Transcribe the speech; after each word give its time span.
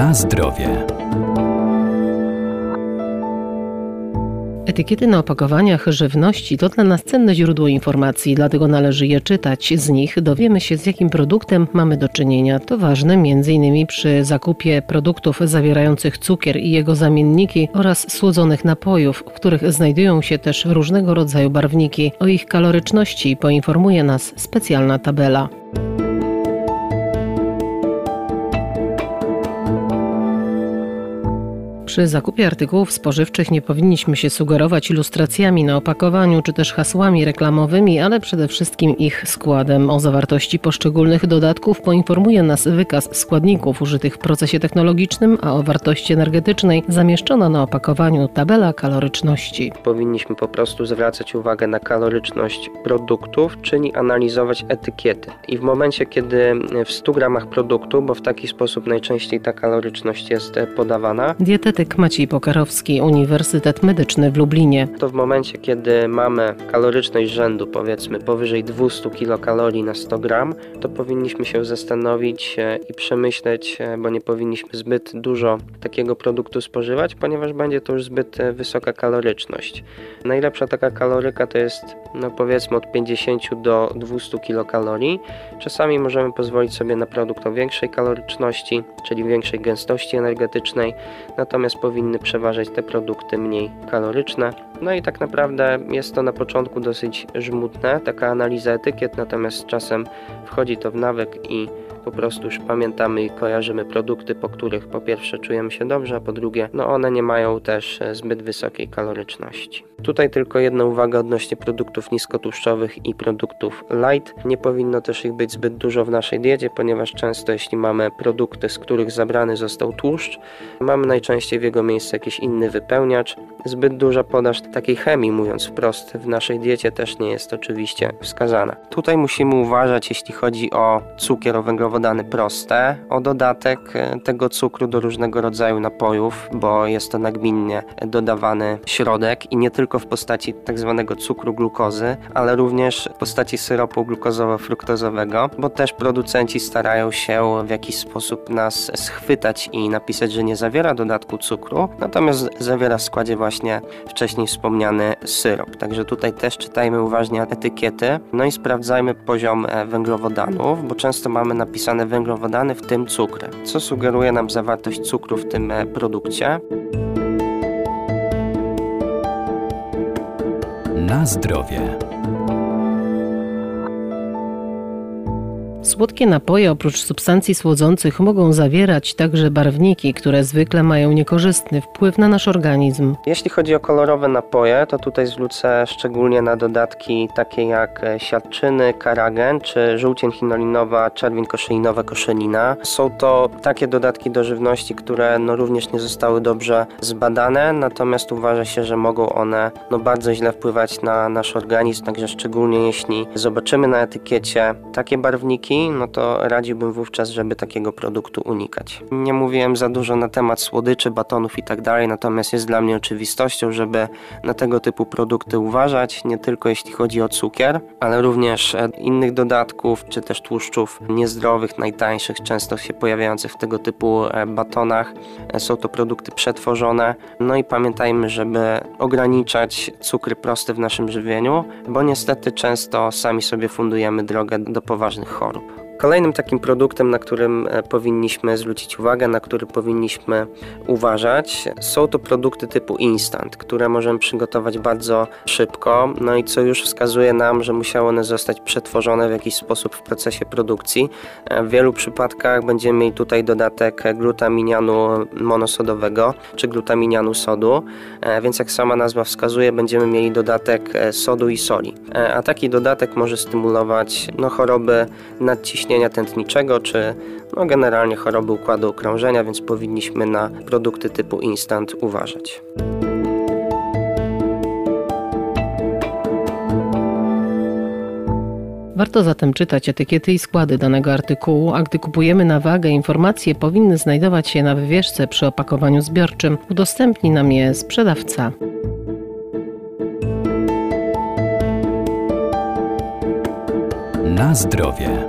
Na 0.00 0.14
zdrowie. 0.14 0.86
Etykiety 4.66 5.06
na 5.06 5.18
opakowaniach 5.18 5.84
żywności 5.86 6.58
to 6.58 6.68
dla 6.68 6.84
nas 6.84 7.04
cenne 7.04 7.34
źródło 7.34 7.68
informacji, 7.68 8.34
dlatego 8.34 8.68
należy 8.68 9.06
je 9.06 9.20
czytać. 9.20 9.72
Z 9.76 9.88
nich 9.88 10.20
dowiemy 10.20 10.60
się, 10.60 10.76
z 10.76 10.86
jakim 10.86 11.10
produktem 11.10 11.66
mamy 11.72 11.96
do 11.96 12.08
czynienia. 12.08 12.58
To 12.58 12.78
ważne 12.78 13.14
m.in. 13.14 13.86
przy 13.86 14.24
zakupie 14.24 14.82
produktów 14.82 15.40
zawierających 15.44 16.18
cukier 16.18 16.56
i 16.56 16.70
jego 16.70 16.94
zamienniki 16.94 17.68
oraz 17.74 18.12
słodzonych 18.12 18.64
napojów, 18.64 19.24
w 19.26 19.32
których 19.34 19.72
znajdują 19.72 20.22
się 20.22 20.38
też 20.38 20.64
różnego 20.64 21.14
rodzaju 21.14 21.50
barwniki. 21.50 22.12
O 22.18 22.26
ich 22.26 22.46
kaloryczności 22.46 23.36
poinformuje 23.36 24.04
nas 24.04 24.32
specjalna 24.36 24.98
tabela. 24.98 25.48
Przy 31.90 32.08
zakupie 32.08 32.46
artykułów 32.46 32.92
spożywczych 32.92 33.50
nie 33.50 33.62
powinniśmy 33.62 34.16
się 34.16 34.30
sugerować 34.30 34.90
ilustracjami 34.90 35.64
na 35.64 35.76
opakowaniu 35.76 36.42
czy 36.42 36.52
też 36.52 36.72
hasłami 36.72 37.24
reklamowymi, 37.24 38.00
ale 38.00 38.20
przede 38.20 38.48
wszystkim 38.48 38.98
ich 38.98 39.28
składem. 39.28 39.90
O 39.90 40.00
zawartości 40.00 40.58
poszczególnych 40.58 41.26
dodatków 41.26 41.80
poinformuje 41.80 42.42
nas 42.42 42.68
wykaz 42.68 43.16
składników 43.16 43.82
użytych 43.82 44.14
w 44.14 44.18
procesie 44.18 44.60
technologicznym, 44.60 45.38
a 45.42 45.54
o 45.54 45.62
wartości 45.62 46.12
energetycznej 46.12 46.82
zamieszczona 46.88 47.48
na 47.48 47.62
opakowaniu 47.62 48.28
tabela 48.28 48.72
kaloryczności. 48.72 49.72
Powinniśmy 49.84 50.36
po 50.36 50.48
prostu 50.48 50.86
zwracać 50.86 51.34
uwagę 51.34 51.66
na 51.66 51.78
kaloryczność 51.78 52.70
produktów, 52.84 53.56
czyli 53.62 53.94
analizować 53.94 54.64
etykiety. 54.68 55.30
I 55.48 55.58
w 55.58 55.60
momencie, 55.60 56.06
kiedy 56.06 56.52
w 56.86 56.92
100 56.92 57.12
gramach 57.12 57.46
produktu, 57.46 58.02
bo 58.02 58.14
w 58.14 58.22
taki 58.22 58.48
sposób 58.48 58.86
najczęściej 58.86 59.40
ta 59.40 59.52
kaloryczność 59.52 60.30
jest 60.30 60.54
podawana, 60.76 61.34
Dietetyk 61.40 61.79
Maciej 61.80 62.28
Pokarowski, 62.28 63.00
Uniwersytet 63.00 63.82
Medyczny 63.82 64.30
w 64.30 64.36
Lublinie. 64.36 64.88
to 64.98 65.08
w 65.08 65.12
momencie, 65.12 65.58
kiedy 65.58 66.08
mamy 66.08 66.54
kaloryczność 66.72 67.30
rzędu 67.30 67.66
powiedzmy 67.66 68.18
powyżej 68.18 68.64
200 68.64 69.10
kilokalorii 69.10 69.82
na 69.82 69.94
100 69.94 70.18
gram, 70.18 70.54
to 70.80 70.88
powinniśmy 70.88 71.44
się 71.44 71.64
zastanowić 71.64 72.56
e, 72.58 72.78
i 72.88 72.94
przemyśleć, 72.94 73.76
e, 73.80 73.98
bo 73.98 74.10
nie 74.10 74.20
powinniśmy 74.20 74.68
zbyt 74.72 75.10
dużo 75.14 75.58
takiego 75.80 76.16
produktu 76.16 76.60
spożywać, 76.60 77.14
ponieważ 77.14 77.52
będzie 77.52 77.80
to 77.80 77.92
już 77.92 78.04
zbyt 78.04 78.40
e, 78.40 78.52
wysoka 78.52 78.92
kaloryczność. 78.92 79.84
Najlepsza 80.24 80.66
taka 80.66 80.90
kaloryka 80.90 81.46
to 81.46 81.58
jest 81.58 81.84
no 82.14 82.30
powiedzmy 82.30 82.76
od 82.76 82.92
50 82.92 83.42
do 83.62 83.92
200 83.96 84.38
kilokalorii. 84.38 85.20
Czasami 85.58 85.98
możemy 85.98 86.32
pozwolić 86.32 86.74
sobie 86.74 86.96
na 86.96 87.06
produkt 87.06 87.46
o 87.46 87.52
większej 87.52 87.88
kaloryczności, 87.88 88.82
czyli 89.08 89.24
większej 89.24 89.60
gęstości 89.60 90.16
energetycznej, 90.16 90.94
natomiast 91.38 91.69
powinny 91.76 92.18
przeważać 92.18 92.68
te 92.68 92.82
produkty 92.82 93.38
mniej 93.38 93.70
kaloryczne. 93.90 94.52
No 94.80 94.92
i 94.92 95.02
tak 95.02 95.20
naprawdę 95.20 95.78
jest 95.90 96.14
to 96.14 96.22
na 96.22 96.32
początku 96.32 96.80
dosyć 96.80 97.26
żmudne, 97.34 98.00
taka 98.00 98.28
analiza 98.28 98.72
etykiet, 98.72 99.16
natomiast 99.16 99.56
z 99.56 99.66
czasem 99.66 100.06
wchodzi 100.44 100.76
to 100.76 100.90
w 100.90 100.94
nawyk 100.94 101.50
i 101.50 101.68
po 102.04 102.10
prostu 102.10 102.44
już 102.44 102.58
pamiętamy 102.58 103.22
i 103.22 103.30
kojarzymy 103.30 103.84
produkty, 103.84 104.34
po 104.34 104.48
których 104.48 104.86
po 104.86 105.00
pierwsze 105.00 105.38
czujemy 105.38 105.70
się 105.70 105.88
dobrze, 105.88 106.16
a 106.16 106.20
po 106.20 106.32
drugie, 106.32 106.68
no 106.72 106.86
one 106.86 107.10
nie 107.10 107.22
mają 107.22 107.60
też 107.60 108.02
e, 108.02 108.14
zbyt 108.14 108.42
wysokiej 108.42 108.88
kaloryczności. 108.88 109.84
Tutaj 110.02 110.30
tylko 110.30 110.58
jedna 110.58 110.84
uwaga 110.84 111.18
odnośnie 111.18 111.56
produktów 111.56 112.10
niskotłuszczowych 112.10 113.06
i 113.06 113.14
produktów 113.14 113.84
light. 113.90 114.44
Nie 114.44 114.56
powinno 114.56 115.00
też 115.00 115.24
ich 115.24 115.32
być 115.32 115.52
zbyt 115.52 115.76
dużo 115.76 116.04
w 116.04 116.10
naszej 116.10 116.40
diecie, 116.40 116.70
ponieważ 116.76 117.12
często 117.12 117.52
jeśli 117.52 117.78
mamy 117.78 118.10
produkty, 118.18 118.68
z 118.68 118.78
których 118.78 119.10
zabrany 119.10 119.56
został 119.56 119.92
tłuszcz, 119.92 120.38
mamy 120.80 121.06
najczęściej 121.06 121.58
w 121.58 121.62
jego 121.62 121.82
miejsce 121.82 122.16
jakiś 122.16 122.38
inny 122.38 122.70
wypełniacz. 122.70 123.36
Zbyt 123.64 123.96
duża 123.96 124.24
podaż 124.24 124.60
takiej 124.60 124.96
chemii, 124.96 125.32
mówiąc 125.32 125.66
wprost, 125.66 126.12
w 126.12 126.26
naszej 126.26 126.58
diecie 126.58 126.92
też 126.92 127.18
nie 127.18 127.30
jest 127.30 127.52
oczywiście 127.52 128.12
wskazana. 128.20 128.76
Tutaj 128.90 129.16
musimy 129.16 129.54
uważać, 129.54 130.08
jeśli 130.08 130.34
chodzi 130.34 130.70
o 130.70 131.02
cukier, 131.16 131.56
o 131.56 131.62
proste, 132.30 132.96
o 133.08 133.20
dodatek 133.20 133.80
e, 133.94 134.20
tego 134.20 134.48
cukru 134.48 134.86
do 134.86 135.00
różnego 135.00 135.40
rodzaju 135.40 135.80
napojów, 135.80 136.48
bo 136.52 136.86
jest 136.86 137.12
to 137.12 137.18
nagminnie 137.18 137.82
dodawany 138.06 138.78
środek 138.86 139.52
i 139.52 139.56
nie 139.56 139.70
tylko 139.70 139.98
w 139.98 140.06
postaci 140.06 140.54
tak 140.54 140.78
zwanego 140.78 141.16
cukru 141.16 141.54
glukozy, 141.54 142.16
ale 142.34 142.56
również 142.56 143.08
w 143.14 143.18
postaci 143.18 143.58
syropu 143.58 144.04
glukozowo-fruktozowego, 144.04 145.50
bo 145.58 145.70
też 145.70 145.92
producenci 145.92 146.60
starają 146.60 147.10
się 147.10 147.64
w 147.64 147.70
jakiś 147.70 147.98
sposób 147.98 148.50
nas 148.50 148.92
schwytać 148.94 149.70
i 149.72 149.88
napisać, 149.88 150.32
że 150.32 150.44
nie 150.44 150.56
zawiera 150.56 150.94
dodatku 150.94 151.38
cukru, 151.38 151.88
natomiast 151.98 152.48
zawiera 152.58 152.98
w 152.98 153.02
składzie 153.02 153.36
właśnie 153.36 153.80
wcześniej 154.08 154.46
wspomniany 154.46 155.14
syrop. 155.24 155.76
Także 155.76 156.04
tutaj 156.04 156.32
też 156.32 156.58
czytajmy 156.58 157.02
uważnie 157.02 157.42
etykiety, 157.42 158.20
no 158.32 158.44
i 158.44 158.52
sprawdzajmy 158.52 159.14
poziom 159.14 159.66
e, 159.68 159.86
węglowodanów, 159.86 160.88
bo 160.88 160.94
często 160.94 161.28
mamy 161.28 161.54
napisane 161.54 161.79
węglowodany, 162.06 162.74
w 162.74 162.82
tym 162.82 163.06
cukry, 163.06 163.48
co 163.64 163.80
sugeruje 163.80 164.32
nam 164.32 164.50
zawartość 164.50 165.00
cukru 165.00 165.36
w 165.36 165.48
tym 165.48 165.70
e, 165.70 165.86
produkcie. 165.86 166.60
Na 170.96 171.26
zdrowie. 171.26 172.09
Słodkie 175.90 176.26
napoje 176.26 176.72
oprócz 176.72 176.96
substancji 177.02 177.54
słodzących 177.54 178.20
mogą 178.20 178.52
zawierać 178.52 179.14
także 179.14 179.50
barwniki, 179.50 180.14
które 180.14 180.44
zwykle 180.44 180.82
mają 180.82 181.12
niekorzystny 181.12 181.80
wpływ 181.80 182.18
na 182.18 182.28
nasz 182.28 182.48
organizm. 182.48 183.16
Jeśli 183.26 183.50
chodzi 183.50 183.74
o 183.74 183.80
kolorowe 183.80 184.28
napoje, 184.28 184.86
to 184.88 184.98
tutaj 184.98 185.26
zwrócę 185.26 185.84
szczególnie 185.86 186.42
na 186.42 186.56
dodatki 186.56 187.28
takie 187.34 187.62
jak 187.62 188.04
e, 188.04 188.20
siarczyny, 188.20 188.94
karagen 188.94 189.60
czy 189.60 189.98
żółcień 189.98 190.32
chinolinowa, 190.32 191.10
czerwień 191.10 191.46
koszeinowa, 191.46 192.02
koszelina. 192.02 192.76
Są 192.82 193.10
to 193.10 193.50
takie 193.62 193.88
dodatki 193.88 194.30
do 194.30 194.44
żywności, 194.44 194.94
które 194.94 195.38
no 195.38 195.56
również 195.56 195.92
nie 195.92 196.00
zostały 196.00 196.40
dobrze 196.40 196.86
zbadane, 197.00 197.72
natomiast 197.72 198.32
uważa 198.32 198.64
się, 198.64 198.84
że 198.84 198.96
mogą 198.96 199.28
one 199.28 199.70
no 199.90 199.98
bardzo 199.98 200.34
źle 200.34 200.52
wpływać 200.52 201.02
na 201.02 201.28
nasz 201.28 201.56
organizm, 201.56 202.04
także 202.04 202.28
szczególnie 202.28 202.86
jeśli 202.86 203.26
zobaczymy 203.34 203.88
na 203.88 204.00
etykiecie 204.02 204.74
takie 204.92 205.18
barwniki, 205.18 205.79
no 205.88 206.08
to 206.08 206.48
radziłbym 206.48 206.92
wówczas, 206.92 207.30
żeby 207.30 207.56
takiego 207.56 207.92
produktu 207.92 208.42
unikać. 208.44 209.04
Nie 209.10 209.32
mówiłem 209.32 209.76
za 209.76 209.88
dużo 209.88 210.16
na 210.16 210.28
temat 210.28 210.60
słodyczy, 210.60 211.10
batonów 211.10 211.58
i 211.58 211.62
tak 211.62 211.80
dalej, 211.80 212.08
natomiast 212.08 212.52
jest 212.52 212.66
dla 212.66 212.80
mnie 212.80 212.96
oczywistością, 212.96 213.72
żeby 213.72 214.08
na 214.44 214.54
tego 214.54 214.80
typu 214.80 215.06
produkty 215.06 215.58
uważać, 215.58 216.24
nie 216.24 216.38
tylko 216.38 216.68
jeśli 216.68 216.92
chodzi 216.92 217.22
o 217.22 217.28
cukier, 217.28 217.80
ale 218.00 218.22
również 218.22 218.74
e, 218.74 218.88
innych 218.98 219.32
dodatków, 219.32 220.04
czy 220.08 220.20
też 220.20 220.40
tłuszczów 220.40 221.00
niezdrowych, 221.08 221.78
najtańszych, 221.78 222.36
często 222.40 222.76
się 222.76 222.94
pojawiających 222.94 223.52
w 223.52 223.58
tego 223.58 223.78
typu 223.78 224.24
e, 224.24 224.46
batonach. 224.46 225.12
E, 225.52 225.60
Są 225.60 225.76
to 225.76 225.88
produkty 225.88 226.32
przetworzone, 226.32 227.14
no 227.40 227.56
i 227.56 227.64
pamiętajmy, 227.64 228.28
żeby 228.28 228.80
ograniczać 228.98 229.90
cukry 230.00 230.36
proste 230.36 230.74
w 230.74 230.78
naszym 230.78 231.08
żywieniu, 231.08 231.64
bo 231.88 232.02
niestety 232.02 232.52
często 232.52 233.12
sami 233.12 233.42
sobie 233.42 233.68
fundujemy 233.68 234.22
drogę 234.24 234.58
do 234.58 234.82
poważnych 234.82 235.28
chorób. 235.28 235.69
Kolejnym 236.00 236.32
takim 236.32 236.58
produktem, 236.58 237.10
na 237.10 237.18
którym 237.18 237.68
e, 237.70 237.82
powinniśmy 237.82 238.58
zwrócić 238.58 238.98
uwagę, 238.98 239.28
na 239.28 239.40
który 239.40 239.66
powinniśmy 239.66 240.46
uważać, 240.86 241.68
są 241.80 242.08
to 242.08 242.18
produkty 242.18 242.66
typu 242.66 242.96
instant, 242.96 243.56
które 243.56 243.88
możemy 243.88 244.18
przygotować 244.18 244.78
bardzo 244.78 245.26
szybko, 245.46 246.14
no 246.20 246.36
i 246.36 246.44
co 246.44 246.60
już 246.60 246.82
wskazuje 246.82 247.32
nam, 247.32 247.62
że 247.62 247.72
musiały 247.72 248.08
one 248.08 248.24
zostać 248.24 248.60
przetworzone 248.60 249.28
w 249.28 249.32
jakiś 249.32 249.54
sposób 249.54 249.94
w 249.94 250.02
procesie 250.02 250.46
produkcji. 250.46 251.08
E, 251.44 251.62
W 251.62 251.68
wielu 251.68 251.92
przypadkach 251.92 252.64
będziemy 252.64 252.98
mieli 252.98 253.12
tutaj 253.12 253.44
dodatek 253.44 254.02
glutaminianu 254.14 255.08
monosodowego 255.40 256.34
czy 256.56 256.68
glutaminianu 256.68 257.34
sodu, 257.34 257.82
e, 258.20 258.40
więc 258.40 258.58
jak 258.58 258.70
sama 258.70 258.96
nazwa 258.96 259.24
wskazuje, 259.24 259.72
będziemy 259.72 260.06
mieli 260.06 260.30
dodatek 260.32 260.92
sodu 261.12 261.48
i 261.48 261.56
soli. 261.56 261.94
A 262.34 262.42
taki 262.42 262.70
dodatek 262.70 263.16
może 263.16 263.36
stymulować 263.36 264.28
no, 264.38 264.48
choroby 264.48 265.06
nadciśnienia 265.60 266.10
tętniczego 266.10 266.80
czy 266.80 267.14
no, 267.56 267.66
generalnie 267.66 268.16
choroby 268.16 268.52
układu 268.52 268.88
okrążenia, 268.88 269.44
więc 269.44 269.60
powinniśmy 269.60 270.26
na 270.26 270.50
produkty 270.66 271.10
typu 271.10 271.40
instant 271.40 271.94
uważać. 272.00 272.62
Warto 278.96 279.22
zatem 279.22 279.52
czytać 279.52 279.88
etykiety 279.88 280.32
i 280.32 280.38
składy 280.38 280.78
danego 280.78 281.12
artykułu, 281.12 281.74
a 281.74 281.82
gdy 281.82 281.98
kupujemy 281.98 282.44
na 282.44 282.60
wagę, 282.60 282.88
informacje 282.88 283.54
powinny 283.54 283.98
znajdować 283.98 284.48
się 284.48 284.62
na 284.62 284.74
wywieszce 284.74 285.26
przy 285.26 285.46
opakowaniu 285.46 286.02
zbiorczym. 286.02 286.58
Udostępni 286.70 287.30
nam 287.30 287.52
je 287.52 287.74
sprzedawca. 287.74 288.52
Na 294.40 294.54
zdrowie. 294.54 295.26